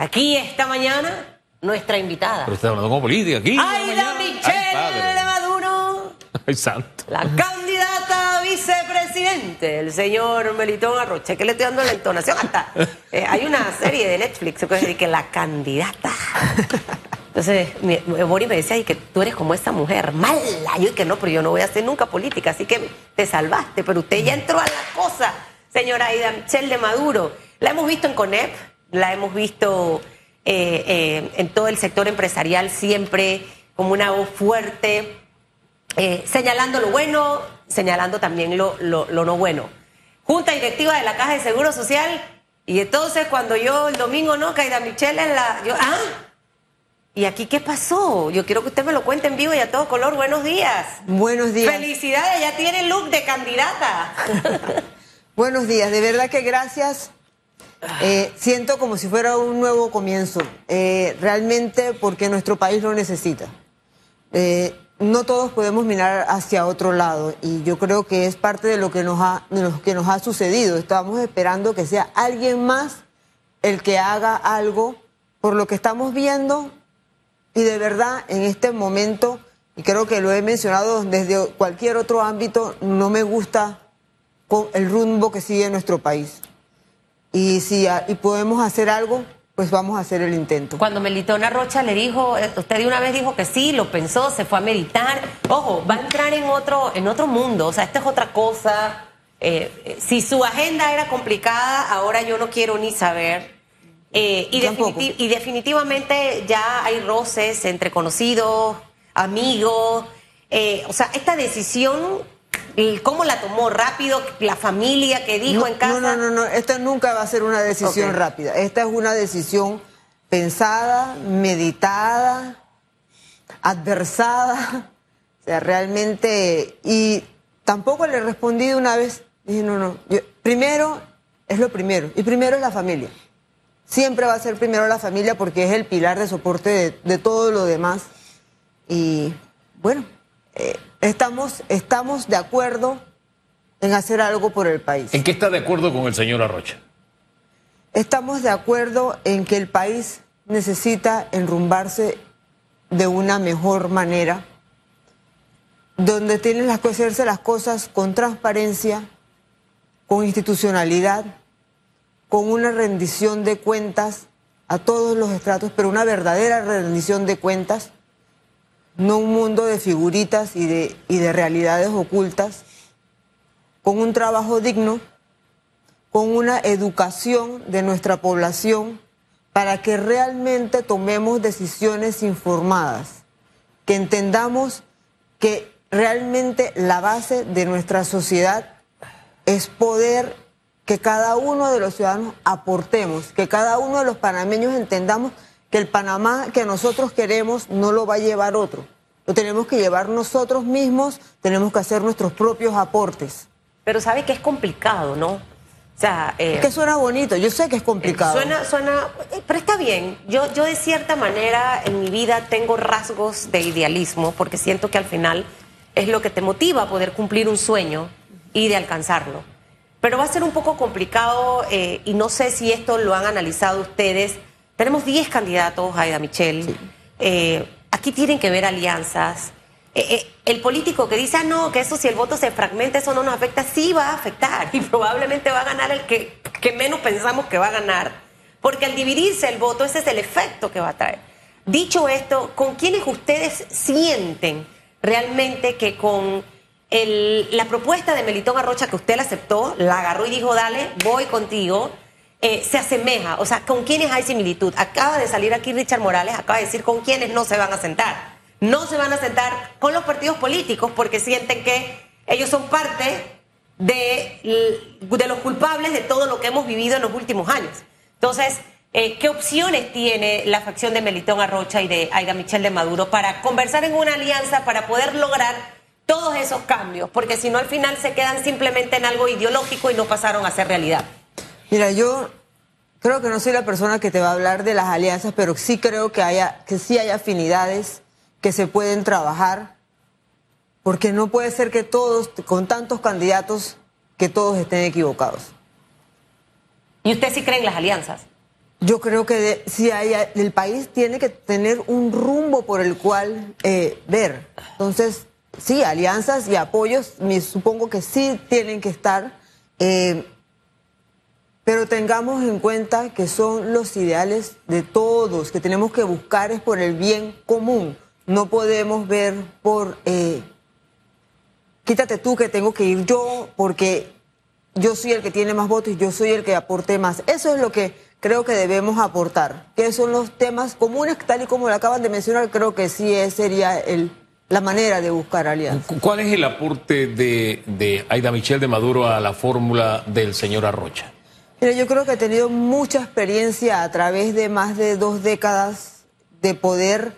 [0.00, 2.44] Aquí esta mañana, nuestra invitada.
[2.44, 3.58] Pero está hablando como política aquí.
[3.58, 6.12] Aida Michelle de Maduro.
[6.46, 7.04] Ay, santo.
[7.08, 12.68] La candidata a vicepresidente, el señor Melitón Arroche, que le estoy dando la entonación hasta.
[13.10, 16.12] eh, hay una serie de Netflix que dice que la candidata.
[17.26, 20.38] Entonces, mi, Boris me decía, y que tú eres como esa mujer, mala.
[20.78, 23.26] Yo, y que no, pero yo no voy a hacer nunca política, así que te
[23.26, 25.34] salvaste, pero usted ya entró a la cosa,
[25.72, 27.32] señora Aida Michelle de Maduro.
[27.58, 28.54] La hemos visto en CONEP,
[28.90, 30.00] la hemos visto
[30.44, 33.46] eh, eh, en todo el sector empresarial siempre
[33.76, 35.16] como una voz fuerte,
[35.96, 39.68] eh, señalando lo bueno, señalando también lo, lo, lo no bueno.
[40.24, 42.22] Junta directiva de la Caja de Seguro Social,
[42.66, 45.62] y entonces cuando yo el domingo no, que Aida Michelle en la.
[45.64, 45.98] Yo, ah,
[47.14, 48.30] ¿Y aquí qué pasó?
[48.30, 50.14] Yo quiero que usted me lo cuente en vivo y a todo color.
[50.14, 50.86] Buenos días.
[51.06, 51.74] Buenos días.
[51.74, 54.14] Felicidades, ya tiene look de candidata.
[55.36, 57.10] Buenos días, de verdad que gracias.
[58.02, 63.46] Eh, siento como si fuera un nuevo comienzo, eh, realmente porque nuestro país lo necesita.
[64.32, 68.78] Eh, no todos podemos mirar hacia otro lado y yo creo que es parte de
[68.78, 70.76] lo que nos ha, de lo que nos ha sucedido.
[70.76, 73.04] Estamos esperando que sea alguien más
[73.62, 74.96] el que haga algo
[75.40, 76.72] por lo que estamos viendo
[77.54, 79.38] y de verdad en este momento,
[79.76, 83.78] y creo que lo he mencionado desde cualquier otro ámbito, no me gusta
[84.74, 86.40] el rumbo que sigue nuestro país.
[87.38, 90.76] Y si y podemos hacer algo, pues vamos a hacer el intento.
[90.76, 94.30] Cuando Melitona Rocha le dijo, eh, usted de una vez dijo que sí, lo pensó,
[94.30, 95.20] se fue a meditar.
[95.48, 99.04] Ojo, va a entrar en otro, en otro mundo, o sea, esta es otra cosa.
[99.40, 103.54] Eh, eh, si su agenda era complicada, ahora yo no quiero ni saber.
[104.12, 108.76] Eh, y, definitiv y, definitivamente ya hay roces entre conocidos,
[109.14, 110.06] amigos.
[110.50, 112.22] Eh, o sea, esta decisión,
[113.02, 113.70] ¿cómo la tomó?
[113.70, 114.22] ¿Rápido?
[114.40, 116.00] ¿La familia que dijo en casa?
[116.00, 118.18] No, no, no, esta nunca va a ser una decisión okay.
[118.18, 118.54] rápida.
[118.54, 119.80] Esta es una decisión
[120.28, 122.62] pensada, meditada,
[123.62, 124.90] adversada.
[125.40, 126.78] O sea, realmente.
[126.84, 127.24] Y
[127.64, 129.22] tampoco le respondí de una vez.
[129.44, 129.96] Dije, no, no.
[130.08, 131.00] Yo, primero
[131.48, 132.10] es lo primero.
[132.16, 133.08] Y primero es la familia
[133.88, 137.18] siempre va a ser primero la familia porque es el pilar de soporte de, de
[137.18, 138.02] todo lo demás.
[138.86, 139.32] Y
[139.80, 140.04] bueno,
[140.58, 142.98] eh, estamos, estamos de acuerdo
[143.80, 145.14] en hacer algo por el país.
[145.14, 146.78] ¿En qué está de acuerdo con el señor Arrocha?
[147.94, 152.18] Estamos de acuerdo en que el país necesita enrumbarse
[152.90, 154.44] de una mejor manera,
[155.96, 159.08] donde tienen que hacerse las cosas con transparencia,
[160.06, 161.24] con institucionalidad,
[162.28, 164.26] con una rendición de cuentas
[164.68, 167.90] a todos los estratos, pero una verdadera rendición de cuentas,
[168.98, 172.64] no un mundo de figuritas y de, y de realidades ocultas,
[173.82, 175.00] con un trabajo digno,
[176.10, 179.00] con una educación de nuestra población
[179.52, 183.22] para que realmente tomemos decisiones informadas,
[183.86, 184.82] que entendamos
[185.38, 188.74] que realmente la base de nuestra sociedad
[189.46, 190.36] es poder
[190.84, 195.32] que cada uno de los ciudadanos aportemos, que cada uno de los panameños entendamos
[195.70, 198.86] que el Panamá que nosotros queremos no lo va a llevar otro.
[199.26, 203.48] Lo tenemos que llevar nosotros mismos, tenemos que hacer nuestros propios aportes.
[203.84, 205.32] Pero sabe que es complicado, ¿no?
[205.98, 208.32] O sea, eh, es que suena bonito, yo sé que es complicado.
[208.32, 209.08] Suena, suena,
[209.46, 210.16] pero está bien.
[210.28, 214.98] Yo, yo de cierta manera en mi vida tengo rasgos de idealismo porque siento que
[214.98, 215.44] al final
[215.96, 218.08] es lo que te motiva a poder cumplir un sueño
[218.52, 219.42] y de alcanzarlo.
[220.00, 223.26] Pero va a ser un poco complicado eh, y no sé si esto lo han
[223.26, 224.38] analizado ustedes.
[224.78, 226.62] Tenemos 10 candidatos, Aida Michelle.
[226.62, 226.76] Sí.
[227.18, 229.50] Eh, aquí tienen que ver alianzas.
[229.92, 233.12] Eh, el político que dice, ah, no, que eso si el voto se fragmenta, eso
[233.12, 236.70] no nos afecta, sí va a afectar y probablemente va a ganar el que, que
[236.70, 238.12] menos pensamos que va a ganar.
[238.60, 241.18] Porque al dividirse el voto, ese es el efecto que va a traer.
[241.66, 244.64] Dicho esto, ¿con quiénes ustedes sienten
[245.02, 246.44] realmente que con
[246.90, 250.90] el, la propuesta de Melitón Arrocha que usted la aceptó, la agarró y dijo, dale,
[251.04, 251.90] voy contigo,
[252.40, 253.36] eh, se asemeja.
[253.40, 254.72] O sea, ¿con quiénes hay similitud?
[254.76, 257.78] Acaba de salir aquí Richard Morales, acaba de decir con quiénes no se van a
[257.78, 258.38] sentar.
[258.60, 263.24] No se van a sentar con los partidos políticos porque sienten que ellos son parte
[263.78, 264.40] de,
[265.00, 267.70] de los culpables de todo lo que hemos vivido en los últimos años.
[268.14, 268.58] Entonces,
[268.92, 273.10] eh, ¿qué opciones tiene la facción de Melitón Arrocha y de Aida Michel de Maduro
[273.10, 275.54] para conversar en una alianza para poder lograr
[276.06, 279.94] todos esos cambios, porque si no al final se quedan simplemente en algo ideológico y
[279.94, 281.04] no pasaron a ser realidad.
[281.70, 282.30] Mira, yo
[283.00, 285.56] creo que no soy la persona que te va a hablar de las alianzas, pero
[285.56, 288.02] sí creo que haya que sí hay afinidades
[288.40, 289.76] que se pueden trabajar,
[290.82, 293.76] porque no puede ser que todos con tantos candidatos
[294.16, 295.42] que todos estén equivocados.
[297.04, 298.22] ¿Y usted sí cree en las alianzas?
[298.80, 302.96] Yo creo que de- si hay, el país tiene que tener un rumbo por el
[302.96, 304.46] cual eh, ver.
[304.72, 305.26] Entonces,
[305.60, 309.36] sí, alianzas y apoyos, me supongo que sí tienen que estar,
[309.80, 310.24] eh,
[311.68, 316.62] pero tengamos en cuenta que son los ideales de todos, que tenemos que buscar es
[316.62, 317.94] por el bien común.
[318.26, 320.40] No podemos ver por, eh,
[321.84, 324.06] quítate tú que tengo que ir yo porque
[324.76, 327.22] yo soy el que tiene más votos y yo soy el que aporte más.
[327.26, 329.66] Eso es lo que creo que debemos aportar.
[329.76, 333.14] Que son los temas comunes, tal y como lo acaban de mencionar, creo que sí
[333.30, 334.10] sería el,
[334.48, 335.86] la manera de buscar alianzas.
[335.86, 340.34] Cu- ¿Cuál es el aporte de, de Aida Michel de Maduro a la fórmula del
[340.34, 341.12] señor Arrocha?
[341.60, 346.04] Mira, yo creo que he tenido mucha experiencia a través de más de dos décadas
[346.40, 347.16] de poder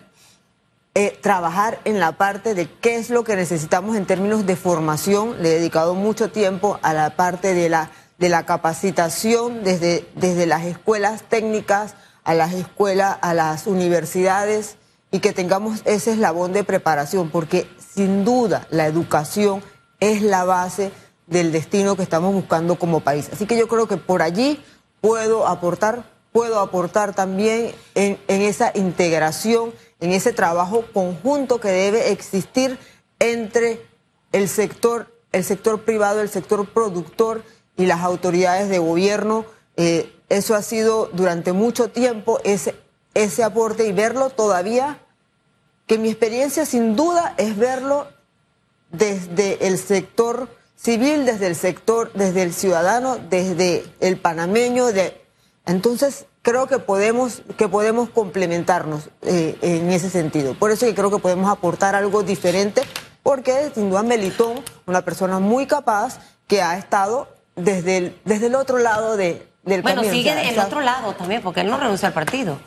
[0.95, 5.43] eh, trabajar en la parte de qué es lo que necesitamos en términos de formación.
[5.43, 10.47] Le he dedicado mucho tiempo a la parte de la, de la capacitación desde, desde
[10.47, 14.77] las escuelas técnicas a las escuelas, a las universidades
[15.11, 19.61] y que tengamos ese eslabón de preparación, porque sin duda la educación
[19.99, 20.91] es la base
[21.31, 23.29] del destino que estamos buscando como país.
[23.33, 24.61] Así que yo creo que por allí
[24.99, 32.77] puedo aportar, puedo aportar también en, esa integración, en ese trabajo conjunto que debe existir
[33.19, 33.81] entre
[34.33, 37.43] el sector, el sector privado, el sector productor
[37.77, 39.45] y las autoridades de gobierno.
[39.77, 42.75] Eh, eso ha sido durante mucho tiempo ese,
[43.13, 44.99] ese aporte y verlo todavía,
[45.87, 48.07] que mi experiencia sin duda es verlo
[48.91, 50.49] desde el sector
[50.81, 54.87] civil, desde el sector, desde el ciudadano, desde el panameño.
[54.87, 55.21] De...
[55.65, 60.53] Entonces, creo que podemos, que podemos complementarnos eh, en ese sentido.
[60.55, 62.81] Por eso que creo que podemos aportar algo diferente,
[63.21, 68.55] porque sin duda Melitón, una persona muy capaz, que ha estado desde el, desde el
[68.55, 70.13] otro lado de, del Bueno, camino.
[70.13, 72.57] sigue O sea, en el está- otro lado también, porque él no renunció al partido.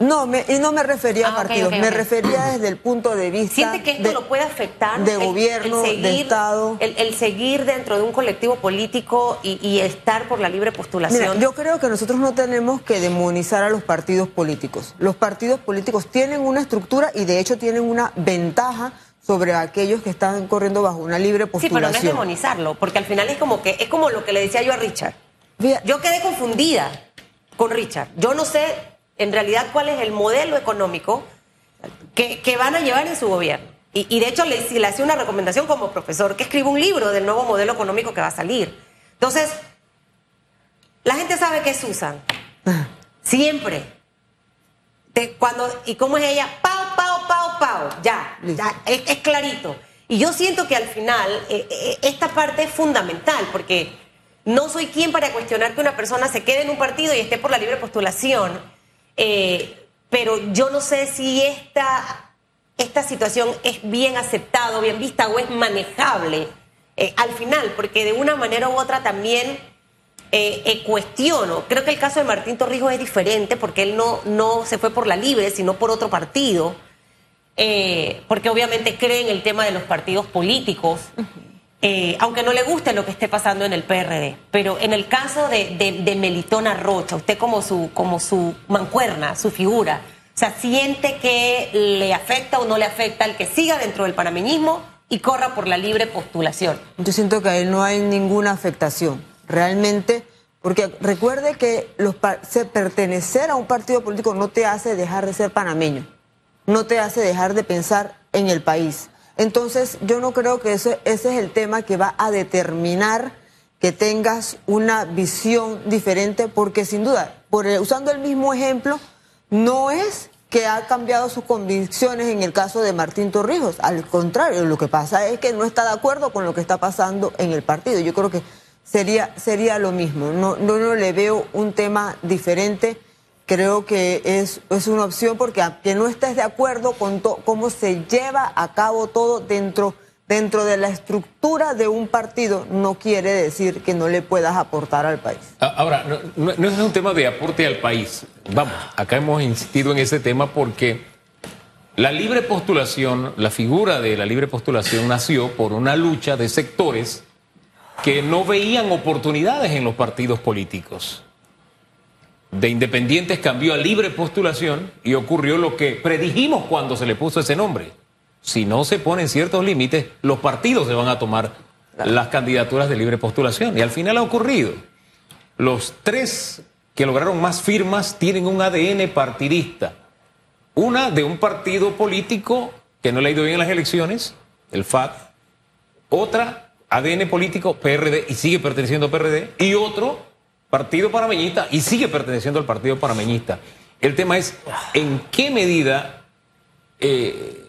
[0.00, 3.14] No, me, y no me refería Ah, a ok, partidos, me refería desde el punto
[3.14, 5.04] de vista ¿Siente que esto de- lo puede afectar?
[5.04, 6.76] de el- el gobierno, de seguir- Estado.
[6.80, 11.20] El, el seguir dentro de un colectivo político y, y estar por la libre postulación.
[11.20, 14.94] Mira, yo creo que nosotros no tenemos que demonizar a los partidos políticos.
[14.98, 18.92] Los partidos políticos tienen una estructura y de hecho tienen una ventaja
[19.26, 22.12] sobre aquellos que están corriendo bajo una libre sí, pero no es postulación.
[22.12, 24.76] demonizarlo, porque al final es como que es como lo que le decía yo a
[24.76, 25.12] Richard.
[25.84, 26.90] Yo quedé confundida
[27.58, 28.08] con Richard.
[28.16, 28.64] Yo no sé
[29.22, 31.22] en realidad cuál es el modelo económico
[32.14, 33.66] que, que van a llevar en su gobierno.
[33.92, 37.10] Y, y de hecho le, le hacía una recomendación como profesor que escriba un libro
[37.10, 38.76] del nuevo modelo económico que va a salir.
[39.14, 39.50] Entonces,
[41.04, 42.20] la gente sabe que es Susan.
[43.22, 43.82] Siempre.
[45.12, 46.48] Te- cuando, ¿Y cómo es ella?
[46.62, 47.88] Pau, pau, pau, pau.
[48.02, 49.76] Ya, ya es, es clarito.
[50.08, 53.92] Y yo siento que al final eh, eh, esta parte es fundamental porque
[54.44, 57.38] no soy quien para cuestionar que una persona se quede en un partido y esté
[57.38, 58.60] por la libre postulación,
[59.16, 62.32] eh, pero yo no sé si esta,
[62.78, 66.48] esta situación es bien aceptada, bien vista o es manejable
[66.96, 69.58] eh, al final, porque de una manera u otra también
[70.32, 71.64] eh, cuestiono.
[71.68, 74.90] Creo que el caso de Martín Torrijos es diferente porque él no, no se fue
[74.90, 76.74] por la libre, sino por otro partido,
[78.26, 81.00] porque obviamente cree en el tema de los partidos políticos,
[81.82, 84.36] eh, aunque no le guste lo que esté pasando en el PRD.
[84.50, 90.02] Pero en el caso de, Melitona Rocha, usted como su, como su mancuerna, su figura,
[90.34, 94.14] o sea, siente que le afecta o no le afecta el que siga dentro del
[94.14, 96.78] panameñismo y corra por la libre postulación.
[96.98, 100.22] Yo siento que a él no hay ninguna afectación, realmente,
[100.62, 105.50] porque recuerde que los, pertenecer a un partido político no te hace dejar de ser
[105.50, 106.06] panameño,
[106.66, 109.10] no te hace dejar de pensar en el país.
[109.40, 113.32] Entonces, yo no creo que eso, ese es el tema que va a determinar
[113.78, 119.00] que tengas una visión diferente, porque sin duda, por usando el mismo ejemplo,
[119.48, 123.76] no es que ha cambiado sus convicciones en el caso de Martín Torrijos.
[123.80, 126.76] Al contrario, lo que pasa es que no está de acuerdo con lo que está
[126.76, 127.98] pasando en el partido.
[128.00, 128.42] Yo creo que
[128.84, 130.32] sería, sería lo mismo.
[130.32, 133.00] No, no, no le veo un tema diferente.
[133.50, 137.68] Creo que es, es una opción porque aunque no estés de acuerdo con to- cómo
[137.68, 139.92] se lleva a cabo todo dentro,
[140.28, 145.04] dentro de la estructura de un partido, no quiere decir que no le puedas aportar
[145.04, 145.40] al país.
[145.58, 146.04] Ahora,
[146.36, 148.22] no es un tema de aporte al país.
[148.54, 151.04] Vamos, acá hemos insistido en ese tema porque
[151.96, 157.24] la libre postulación, la figura de la libre postulación nació por una lucha de sectores
[158.04, 161.24] que no veían oportunidades en los partidos políticos.
[162.52, 167.40] De independientes cambió a libre postulación y ocurrió lo que predijimos cuando se le puso
[167.40, 167.92] ese nombre.
[168.42, 171.52] Si no se ponen ciertos límites, los partidos se van a tomar
[171.96, 173.76] las candidaturas de libre postulación.
[173.78, 174.72] Y al final ha ocurrido.
[175.58, 176.62] Los tres
[176.94, 179.92] que lograron más firmas tienen un ADN partidista.
[180.74, 184.34] Una de un partido político que no le ha ido bien en las elecciones,
[184.72, 185.12] el FAT.
[186.08, 189.50] Otra, ADN político, PRD, y sigue perteneciendo a PRD.
[189.58, 190.29] Y otro,
[190.70, 193.58] partido panameñista, y sigue perteneciendo al partido panameñista.
[194.00, 194.54] El tema es
[194.94, 196.22] en qué medida
[197.00, 197.66] eh,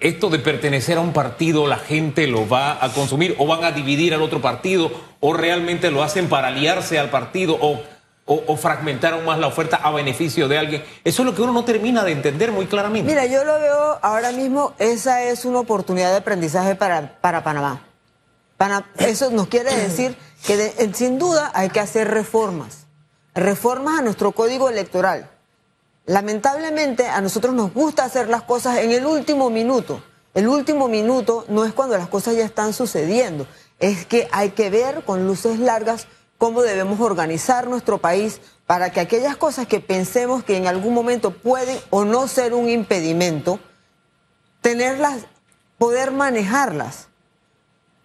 [0.00, 3.72] esto de pertenecer a un partido la gente lo va a consumir o van a
[3.72, 7.82] dividir al otro partido o realmente lo hacen para aliarse al partido o,
[8.24, 10.84] o, fragmentar aún más la oferta a beneficio de alguien.
[11.04, 13.10] Eso es lo que uno no termina de entender muy claramente.
[13.10, 17.82] Mira, yo lo veo ahora mismo, esa es una oportunidad de aprendizaje para, para Panamá.
[18.98, 20.16] eso nos quiere decir
[20.46, 22.86] que sin duda hay que hacer reformas,
[23.34, 25.30] reformas a nuestro código electoral
[26.10, 30.02] Lamentablemente a nosotros nos gusta hacer las cosas en el último minuto.
[30.34, 33.46] El último minuto no es cuando las cosas ya están sucediendo,
[33.78, 38.98] es que hay que ver con luces largas cómo debemos organizar nuestro país para que
[38.98, 43.60] aquellas cosas que pensemos que en algún momento pueden o no ser un impedimento,
[44.62, 45.26] tenerlas,
[45.78, 47.06] poder manejarlas.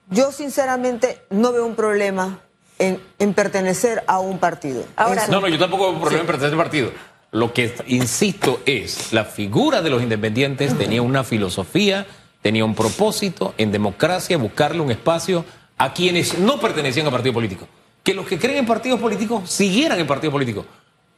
[0.10, 2.40] Yo sinceramente no veo un problema
[2.80, 3.00] en,
[3.34, 4.84] pertenecer a un partido.
[5.30, 6.92] no, no, yo tampoco veo un problema en pertenecer a un partido.
[7.32, 12.06] Lo que insisto es, la figura de los independientes tenía una filosofía,
[12.42, 15.44] tenía un propósito en democracia, buscarle un espacio
[15.78, 17.68] a quienes no pertenecían a partido político.
[18.04, 20.66] Que los que creen en partidos políticos siguieran en partidos políticos,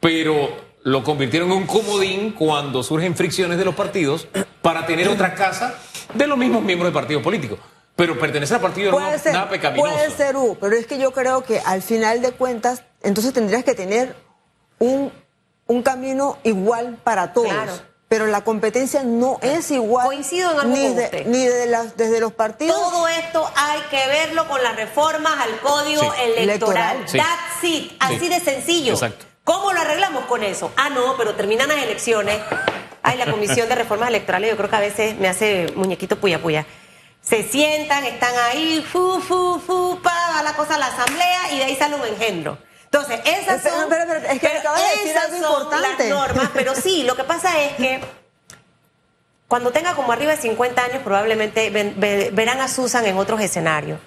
[0.00, 0.50] pero
[0.82, 4.26] lo convirtieron en un comodín cuando surgen fricciones de los partidos
[4.62, 5.78] para tener otra casa
[6.14, 7.58] de los mismos miembros de partidos políticos.
[7.98, 9.92] Pero pertenecer a partidos no es nada pecaminoso.
[9.92, 13.74] Puede ser, pero es que yo creo que al final de cuentas, entonces tendrías que
[13.74, 14.16] tener
[14.78, 15.12] un
[15.68, 17.82] un camino igual para todos.
[18.08, 20.06] Pero la competencia no es igual.
[20.06, 20.88] Coincido en algo ni,
[21.26, 22.74] ni de las, desde los partidos.
[22.74, 27.04] Todo esto hay que verlo con las reformas al código electoral.
[27.04, 27.92] That's it.
[28.00, 28.94] Así de sencillo.
[28.94, 29.26] Exacto.
[29.44, 30.72] ¿Cómo lo arreglamos con eso?
[30.76, 32.38] Ah, no, pero terminan las elecciones.
[33.02, 36.40] Ay, la Comisión de Reformas Electorales, yo creo que a veces me hace muñequito puya
[36.40, 36.66] puya.
[37.28, 41.58] Se sientan, están ahí, fu, fu, fu, pa, va la cosa a la asamblea y
[41.58, 42.58] de ahí sale un engendro.
[42.84, 46.08] Entonces, esas son, es que acabas de decir algo importante.
[46.08, 48.00] las normas, pero sí, lo que pasa es que
[49.46, 51.68] cuando tenga como arriba de 50 años probablemente
[52.32, 54.00] verán a Susan en otros escenarios.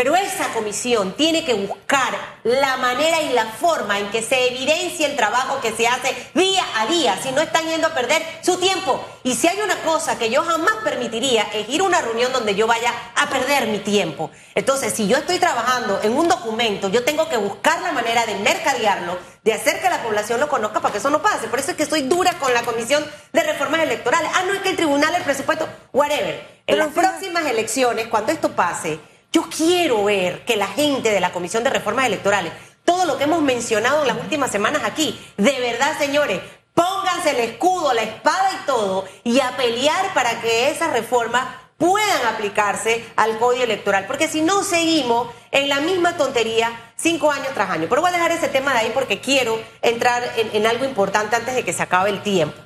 [0.00, 5.04] Pero esa comisión tiene que buscar la manera y la forma en que se evidencie
[5.04, 8.56] el trabajo que se hace día a día, si no están yendo a perder su
[8.56, 9.04] tiempo.
[9.24, 12.54] Y si hay una cosa que yo jamás permitiría es ir a una reunión donde
[12.54, 14.30] yo vaya a perder mi tiempo.
[14.54, 18.36] Entonces, si yo estoy trabajando en un documento, yo tengo que buscar la manera de
[18.36, 21.48] mercadearlo, de hacer que la población lo conozca para que eso no pase.
[21.48, 23.04] Por eso es que estoy dura con la Comisión
[23.34, 24.30] de Reformas Electorales.
[24.34, 26.62] Ah, no es que el tribunal, el presupuesto, whatever.
[26.66, 28.98] En las próximas elecciones, cuando esto pase,
[29.32, 32.52] yo quiero ver que la gente de la Comisión de Reformas Electorales,
[32.84, 36.40] todo lo que hemos mencionado en las últimas semanas aquí, de verdad, señores,
[36.74, 41.46] pónganse el escudo, la espada y todo, y a pelear para que esas reformas
[41.80, 47.48] puedan aplicarse al código electoral, porque si no seguimos en la misma tontería cinco años
[47.54, 47.86] tras año.
[47.88, 51.54] Pero voy a dejar ese tema de ahí porque quiero entrar en, algo importante antes
[51.54, 52.56] de que se acabe el tiempo.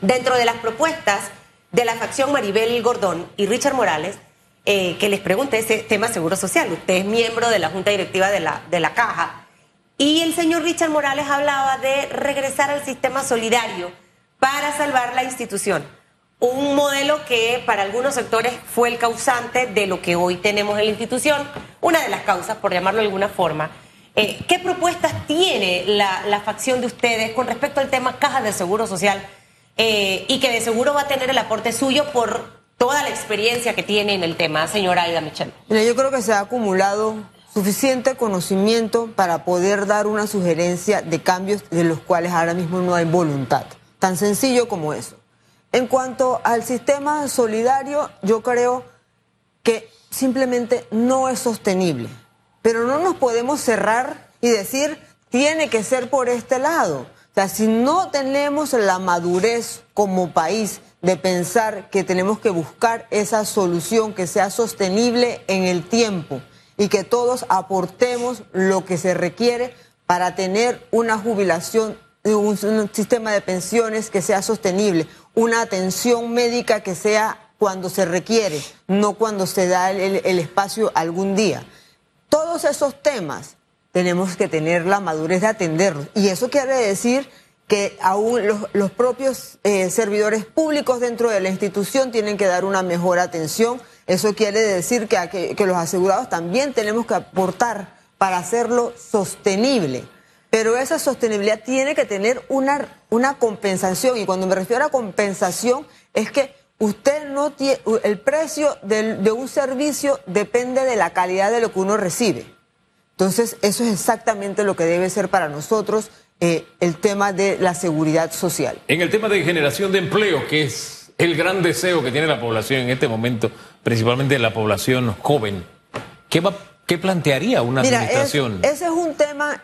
[0.00, 1.30] Dentro de las propuestas
[1.70, 4.16] de la facción Maribel Gordón y Richard Morales,
[4.66, 6.70] eh, que les pregunte ese tema seguro social.
[6.70, 9.46] Usted es miembro de la Junta Directiva de la, de la Caja.
[9.96, 13.90] Y el señor Richard Morales hablaba de regresar al sistema solidario
[14.38, 15.84] para salvar la institución.
[16.38, 20.86] Un modelo que para algunos sectores fue el causante de lo que hoy tenemos en
[20.86, 21.46] la institución,
[21.82, 23.70] una de las causas, por llamarlo de alguna forma.
[24.16, 28.52] Eh, ¿Qué propuestas tiene la, la, facción de ustedes con respecto al tema caja de
[28.52, 29.22] seguro social
[29.76, 33.74] eh, y que de seguro va a tener el aporte suyo por toda la experiencia
[33.74, 35.52] que tiene en el tema, señora Aida Michel?
[35.68, 37.14] yo creo que se ha acumulado
[37.52, 42.94] suficiente conocimiento para poder dar una sugerencia de cambios de los cuales ahora mismo no
[42.94, 43.66] hay voluntad.
[43.98, 45.16] Tan sencillo como eso.
[45.72, 48.82] En cuanto al sistema solidario, yo creo
[49.62, 52.08] que simplemente no es sostenible.
[52.62, 57.00] Pero no nos podemos cerrar y decir, tiene que ser por este lado.
[57.00, 63.06] O sea, si no tenemos la madurez como país de pensar que tenemos que buscar
[63.10, 66.42] esa solución que sea sostenible en el tiempo
[66.76, 69.74] y que todos aportemos lo que se requiere
[70.06, 72.56] para tener una jubilación, un,
[72.92, 79.14] sistema de pensiones que sea sostenible, una atención médica que sea cuando se requiere, no
[79.14, 81.64] cuando se da el espacio algún día.
[82.28, 83.56] Todos esos temas
[83.92, 86.06] tenemos que tener la madurez de atenderlos.
[86.14, 87.28] Y eso quiere decir
[87.70, 92.82] que aún los, propios eh, servidores públicos dentro de la institución tienen que dar una
[92.82, 93.80] mejor atención.
[94.08, 100.02] Eso quiere decir que, que, los asegurados también tenemos que aportar para hacerlo sostenible.
[100.50, 104.18] pero esa sostenibilidad tiene que tener una, una compensación.
[104.18, 109.46] Y cuando me refiero a compensación, es que usted no tiene, el precio de un
[109.46, 112.52] servicio depende de la calidad de lo que uno recibe.
[113.12, 117.74] Entonces, eso es exactamente lo que debe ser para nosotros eh, el tema de la
[117.74, 118.78] seguridad social.
[118.88, 122.40] En el tema de generación de empleo, que es el gran deseo que tiene la
[122.40, 123.50] población en este momento,
[123.82, 125.64] principalmente la población joven,
[126.28, 126.54] ¿qué, va,
[126.86, 128.60] qué plantearía una administración?
[128.62, 129.62] ese es un tema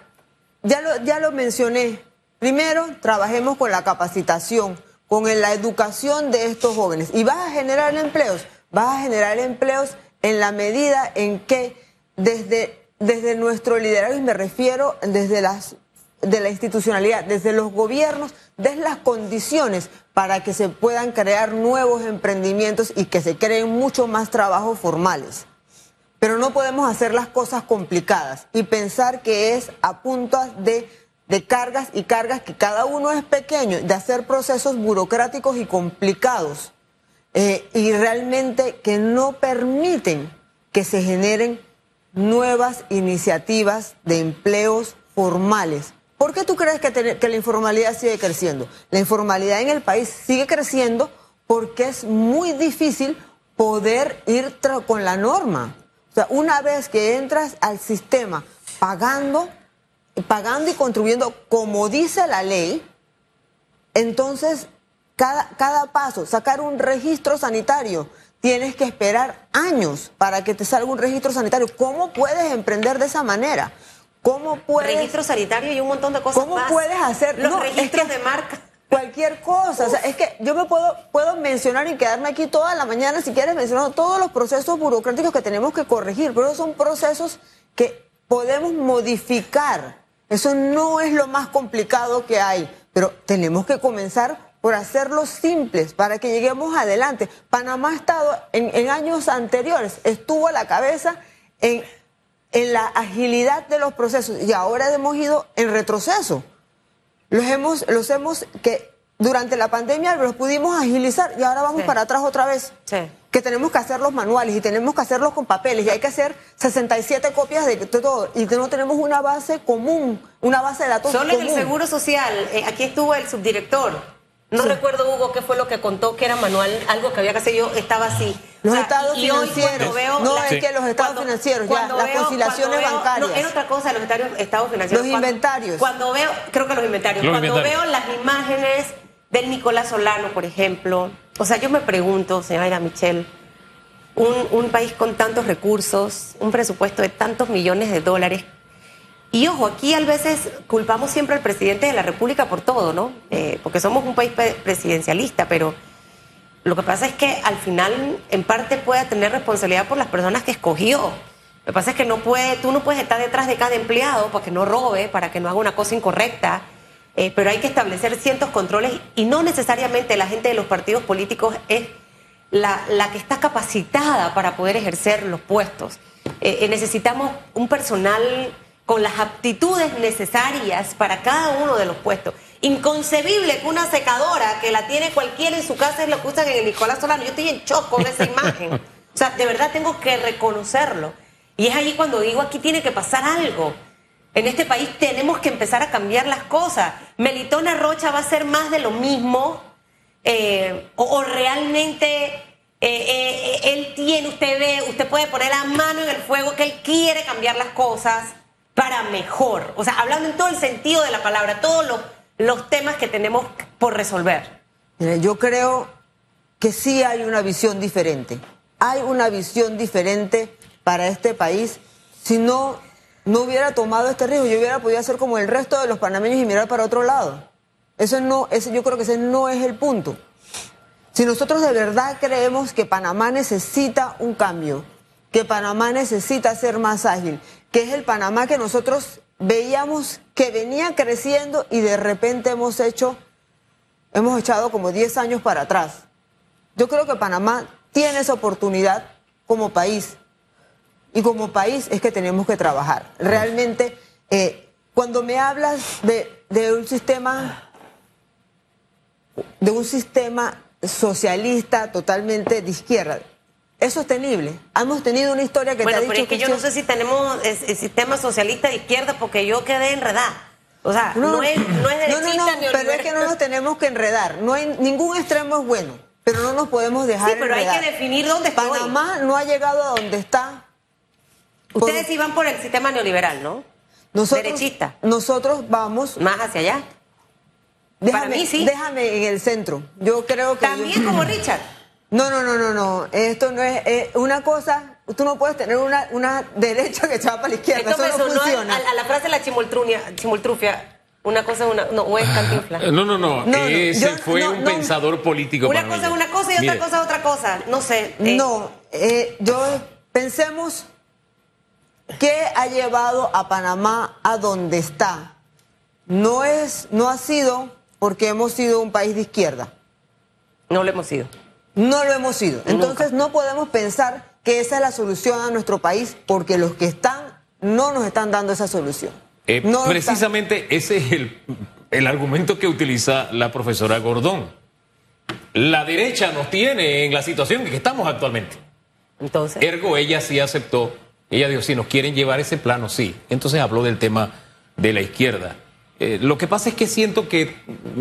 [0.63, 2.01] ya lo, ya lo mencioné.
[2.39, 7.11] Primero, trabajemos con la capacitación, con la educación de estos jóvenes.
[7.15, 8.45] ¿Y vas a generar empleos?
[8.71, 11.77] Vas a generar empleos en la medida en que
[12.17, 15.77] desde, desde nuestro liderazgo, y me refiero desde las
[16.23, 22.03] de la institucionalidad, desde los gobiernos, des las condiciones para que se puedan crear nuevos
[22.03, 25.47] emprendimientos y que se creen mucho más trabajos formales.
[26.19, 30.89] Pero no podemos hacer las cosas complicadas y pensar que es a punta de,
[31.47, 36.73] cargas y cargas que cada uno es pequeño, de hacer procesos burocráticos y complicados
[37.35, 40.33] eh, y realmente que no permiten
[40.73, 41.61] que se generen
[42.15, 45.93] nuevas iniciativas de empleos formales.
[46.19, 48.69] ¿Por qué tú crees que, que la informalidad sigue creciendo?
[48.91, 51.11] La informalidad en el país sigue creciendo
[51.47, 53.17] porque es muy difícil
[53.57, 55.75] poder ir con la norma.
[56.11, 58.45] O sea, una vez que entras al sistema
[58.79, 59.49] pagando,
[60.29, 62.83] pagando y contribuyendo como dice la ley,
[63.95, 64.69] entonces
[65.17, 68.09] cada, cada paso, sacar un registro sanitario,
[68.41, 71.67] tienes que esperar años para que te salga un registro sanitario.
[71.77, 73.73] ¿Cómo puedes emprender de esa manera?
[74.27, 74.93] ¿Cómo puedes...
[74.97, 77.39] Registro sanitario y un montón de cosas ¿Cómo puedes hacer...
[77.39, 78.59] Los registros de marca.
[78.91, 79.87] Cualquier cosa.
[79.87, 83.23] O sea, es que yo me puedo, puedo mencionar y quedarme aquí toda la mañana,
[83.23, 87.39] si quieres, mencionando todos los procesos burocráticos que tenemos que corregir, pero son procesos
[87.77, 89.99] que podemos modificar.
[90.29, 95.95] Eso no es lo más complicado que hay, pero tenemos que comenzar por hacerlos simples
[95.95, 97.29] para que lleguemos adelante.
[97.49, 101.21] Panamá ha estado en, en años anteriores, estuvo a la cabeza
[101.61, 101.85] en,
[102.57, 104.43] en la agilidad de los procesos.
[104.43, 106.43] Y ahora hemos ido en retroceso.
[107.29, 112.01] Los hemos, los hemos, que durante la pandemia los pudimos agilizar y ahora vamos para
[112.01, 112.73] atrás otra vez.
[113.31, 116.07] Que tenemos que hacer los manuales y tenemos que hacerlos con papeles y hay que
[116.07, 118.31] hacer 67 copias de todo.
[118.35, 122.33] Y no tenemos una base común, una base de datos Solo en el Seguro Social,
[122.53, 124.16] eh, aquí estuvo el subdirector
[124.51, 127.39] no recuerdo, Hugo, qué fue lo que contó, que era manual, algo que había que
[127.39, 127.55] hacer.
[127.55, 128.37] Yo estaba así.
[128.63, 129.95] Los estados financieros.
[130.23, 133.29] no, es que los estados financieros, ya, las conciliaciones bancarias.
[133.29, 134.03] No, era otra cosa, los
[134.39, 135.07] estados financieros.
[135.07, 135.77] Los inventarios.
[135.79, 137.27] Cuando veo, creo que los inventarios.
[137.27, 138.87] cuando veo las imágenes
[139.31, 143.27] del Nicolás Solano, por ejemplo, o sea, yo me pregunto, señora Michelle,
[144.15, 148.45] un, un país con tantos recursos, un presupuesto de tantos millones de dólares,
[149.33, 153.13] y ojo, aquí a veces culpamos siempre al presidente de la República por todo, ¿no?
[153.31, 155.75] Eh, porque somos un país presidencialista, pero
[156.65, 160.43] lo que pasa es que al final, en parte, puede tener responsabilidad por las personas
[160.43, 160.99] que escogió.
[161.01, 164.29] Lo que pasa es que no puede, tú no puedes estar detrás de cada empleado
[164.29, 166.63] para que no robe, para que no haga una cosa incorrecta,
[167.17, 171.03] eh, pero hay que establecer ciertos controles y no necesariamente la gente de los partidos
[171.03, 171.89] políticos es
[172.51, 175.99] la, la que está capacitada para poder ejercer los puestos.
[176.41, 178.23] Eh, necesitamos un personal
[178.87, 182.35] con las aptitudes necesarias para cada uno de los puestos.
[182.61, 186.49] Inconcebible que una secadora que la tiene cualquiera en su casa es lo que usan
[186.49, 187.25] en el Nicolás Solano.
[187.25, 188.81] Yo estoy en shock con esa imagen.
[189.17, 191.15] O sea, de verdad tengo que reconocerlo.
[191.57, 193.73] Y es ahí cuando digo, aquí tiene que pasar algo.
[194.35, 196.93] En este país tenemos que empezar a cambiar las cosas.
[197.17, 199.63] Melitona Rocha va a ser más de lo mismo
[200.23, 202.41] eh, o, realmente eh,
[202.83, 206.75] eh, él tiene, usted ve, usted puede poner la mano en el fuego que él
[206.85, 208.35] quiere cambiar las cosas
[208.77, 209.73] para mejor.
[209.75, 211.99] O sea, hablando en todo el sentido de la palabra, todos los,
[212.37, 213.47] los temas que tenemos
[213.79, 214.61] por resolver.
[214.99, 215.89] yo creo
[216.59, 218.39] que sí hay una visión diferente.
[218.79, 221.81] Hay una visión diferente para este país.
[222.23, 222.79] Si no,
[223.25, 226.39] no hubiera tomado este riesgo, yo hubiera podido hacer como el resto de los panameños
[226.39, 227.49] y mirar para otro lado.
[227.97, 230.19] Eso no, ese, yo creo que ese no es el punto.
[231.13, 234.85] Si nosotros de verdad creemos que Panamá necesita un cambio,
[235.33, 237.41] que Panamá necesita ser más ágil,
[237.77, 243.19] que es el Panamá que nosotros veíamos que venía creciendo y de repente hemos hecho,
[244.15, 246.05] hemos echado como 10 años para atrás.
[246.75, 249.05] Yo creo que Panamá tiene esa oportunidad
[249.47, 250.17] como país.
[251.13, 253.13] Y como país es que tenemos que trabajar.
[253.19, 253.99] Realmente,
[254.31, 257.71] eh, cuando me hablas de, un sistema,
[259.61, 263.21] de un sistema socialista totalmente de izquierda,
[263.79, 264.59] es sostenible.
[264.75, 266.83] Hemos tenido una historia que te ha dicho pero es que, yo no sé si
[266.83, 270.43] tenemos el sistema socialista de izquierda porque yo quedé enredada.
[270.83, 273.77] O sea, no, es, no es no, no, no, pero es que no nos tenemos
[273.77, 274.39] que enredar.
[274.39, 277.91] No hay ningún extremo es bueno, pero no nos podemos dejar Sí, pero hay que
[277.91, 278.63] definir dónde está.
[278.69, 280.65] Panamá no ha llegado a donde está.
[281.75, 283.65] Ustedes iban por el sistema neoliberal, ¿no?
[284.13, 284.95] Nosotros, Derechista.
[285.03, 286.17] Nosotros vamos.
[286.19, 286.83] Más hacia allá.
[288.01, 288.65] Déjame, mí sí.
[288.65, 289.83] Déjame en el centro.
[289.99, 290.67] Yo creo que.
[290.67, 291.61] También yo- como Richard.
[292.11, 293.09] No, no, no, no, no.
[293.13, 294.97] Esto no es eh, una cosa.
[295.17, 297.91] Tú no puedes tener una, una derecha que se va para la izquierda.
[297.91, 298.77] Esto me Eso no sonó funciona.
[298.77, 300.93] a, a la frase de la chimoltrunia, chimoltrufia.
[301.25, 301.87] Una cosa, una.
[301.87, 302.79] No, o es cantinfla.
[302.79, 303.45] No, no, no.
[303.45, 304.71] No, no, Ese yo- fue no, un no.
[304.71, 305.69] pensador político.
[305.69, 307.59] Una cosa es una cosa y otra cosa es otra cosa.
[307.67, 308.15] No sé.
[308.21, 309.61] eh, No, eh, yo
[310.13, 310.85] pensemos
[312.21, 315.35] qué ha llevado a Panamá a donde está.
[316.07, 319.73] No es, no ha sido porque hemos sido un país de izquierda.
[320.69, 321.27] No lo hemos sido.
[321.77, 322.63] No lo hemos sido.
[322.67, 326.87] Entonces no podemos pensar que esa es la solución a nuestro país porque los que
[326.87, 329.13] están no nos están dando esa solución.
[329.47, 331.39] eh, No están- precisamente ese es el,
[331.93, 334.51] el argumento que utiliza la profesora Gordón.
[335.53, 338.57] La derecha nos tiene en la situación en que estamos actualmente.
[339.21, 339.63] Entonces.
[339.63, 340.95] Ergo, ella sí aceptó.
[341.31, 343.17] Ella dijo, si nos quieren llevar ese plano, sí.
[343.31, 344.33] Entonces habló del tema
[344.77, 345.57] de la izquierda.
[345.99, 347.57] Eh, lo que pasa es que siento que,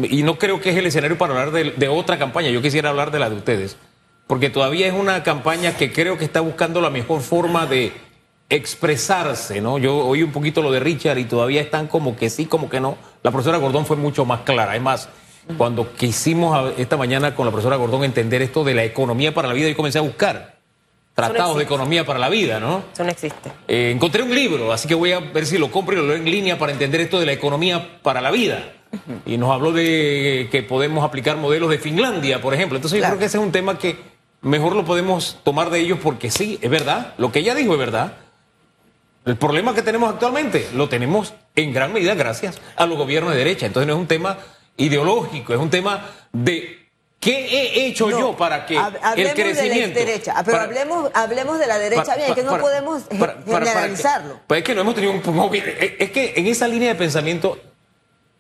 [0.10, 3.12] y no creo que es el escenario para hablar de, otra campaña, yo quisiera hablar
[3.12, 3.78] de la de ustedes,
[4.28, 7.94] porque todavía es una campaña que creo que está buscando la mejor forma de
[8.50, 9.78] expresarse, ¿no?
[9.78, 12.80] Yo oí un poquito lo de Richard y todavía están como que sí, como que
[12.80, 12.98] no.
[13.24, 14.76] La profesora Gordón fue mucho más clara.
[14.76, 15.10] Es más,
[15.58, 19.54] cuando quisimos esta mañana con la profesora Gordón entender esto de la economía para la
[19.54, 20.55] vida, yo comencé a buscar
[21.16, 22.84] tratados de economía para la vida, ¿no?
[22.94, 23.52] Eso no existe.
[23.68, 26.18] Eh, encontré un libro, así que voy a ver si lo compro y lo leo
[26.18, 28.74] en línea para entender esto de la economía para la vida.
[29.26, 32.78] Y nos habló de que podemos aplicar modelos de Finlandia, por ejemplo.
[32.78, 33.14] Entonces yo Claro.
[33.16, 33.98] creo que ese es un tema que
[34.42, 37.80] mejor lo podemos tomar de ellos porque sí, es verdad, lo que ella dijo es
[37.80, 38.14] verdad.
[39.26, 43.38] El problema que tenemos actualmente lo tenemos en gran medida gracias a los gobiernos de
[43.40, 43.66] derecha.
[43.66, 44.38] Entonces no es un tema
[44.78, 46.85] ideológico, es un tema de
[47.26, 50.00] qué he hecho No, yo para que el hablemos crecimiento...
[50.00, 52.64] de la derecha, pero para- hablemos, hablemos de la derecha para- bien, que no para-
[52.64, 54.40] podemos para- para- para que- generalizarlo.
[54.48, 56.96] pues es que no hemos tenido un, gobierno- es es que en esa línea de
[56.96, 57.60] pensamiento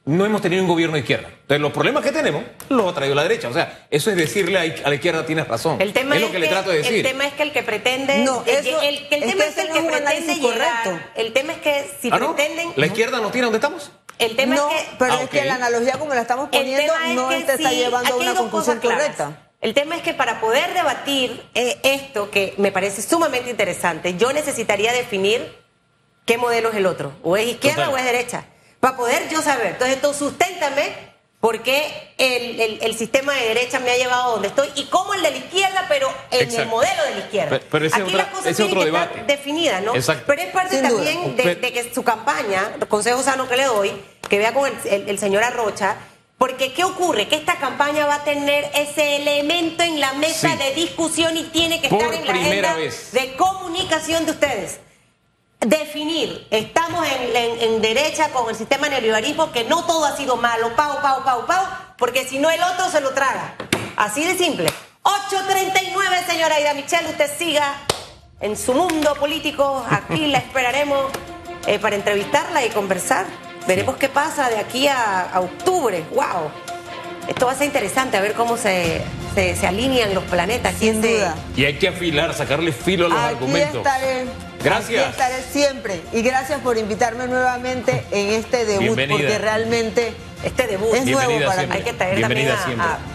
[0.08, 1.30] no hemos tenido un gobierno de izquierda.
[1.30, 3.50] Entonces los problemas que tenemos los ha traído la derecha.
[3.50, 5.82] O sea, eso es decirle a, a la izquierda tienes razón.
[5.82, 6.98] El tema es es, lo que, le trato de decir.
[6.98, 8.19] El tema es que el que pretende.
[8.19, 10.36] No, el, eso- el- el es tema que es que el que no es pretende
[10.36, 10.84] llegar.
[10.84, 11.10] correcto.
[11.15, 12.36] El tema es que si ¿Ah, no?
[12.36, 12.74] pretenden.
[12.76, 13.91] ¿La izquierda nos tiene donde estamos?
[14.19, 14.95] El tema no, es que.
[14.99, 17.75] pero Ah, es que la analogía como la estamos poniendo es no te está sí,
[17.75, 19.41] llevando a una conclusión correcta.
[19.62, 24.32] El tema es que para poder debatir eh, esto, que me parece sumamente interesante, yo
[24.32, 25.58] necesitaría definir
[26.25, 27.13] qué modelo es el otro.
[27.23, 27.93] O es izquierda Total.
[27.93, 28.45] o es derecha.
[28.80, 29.67] Para poder yo saber.
[29.67, 31.14] Entonces, tú susténtame
[31.45, 34.86] por qué el, el- el sistema de derecha me ha llevado a donde estoy y
[34.86, 37.49] cómo el de la izquierda, pero en el modelo de la izquierda.
[37.51, 39.93] Pero- pero ese Aquí otra- las cosas ese tienen otro que estar definidas, ¿no?
[39.95, 40.23] Exacto.
[40.25, 43.91] Pero es parte Sin también de, que su campaña, consejo sano que le doy,
[44.27, 45.97] que vea con el, el- el señor Arrocha,
[46.39, 47.27] porque ¿qué ocurre?
[47.27, 50.58] Que esta campaña va a tener ese elemento en la mesa Sí.
[50.58, 53.12] de discusión y tiene que Por estar en la agenda vez.
[53.12, 54.79] de comunicación de ustedes.
[55.69, 60.38] Definir, estamos en, en- en derecha con el sistema neoliberalismo, que no todo ha sido
[60.38, 61.65] malo, pau, pau, pau, pau,
[61.97, 63.56] porque si no el otro se lo traga.
[63.95, 64.69] Así de simple.
[65.04, 67.78] 8.39, señora Aida Michelle, usted siga
[68.41, 69.84] en su mundo político.
[69.89, 71.08] Aquí la esperaremos
[71.65, 73.25] eh, para entrevistarla y conversar.
[73.67, 76.04] Veremos qué pasa de aquí a, a octubre.
[76.12, 76.51] ¡Wow!
[77.28, 79.01] Esto va a ser interesante, a ver cómo se,
[79.34, 80.75] se, se alinean los planetas.
[80.75, 81.34] Sin duda.
[81.58, 83.78] Y hay que afilar, sacarle filo a los Aquí argumentos.
[83.78, 84.25] estaré.
[84.65, 85.01] Gracias.
[85.04, 86.01] Aquí estaré siempre.
[86.12, 89.17] Y gracias por invitarme nuevamente en este debut, Bienvenida.
[89.17, 90.93] porque realmente Este debut.
[90.93, 91.78] Es nuevo para siempre.
[91.80, 93.14] Hay que traer Bienvenida también a- siempre.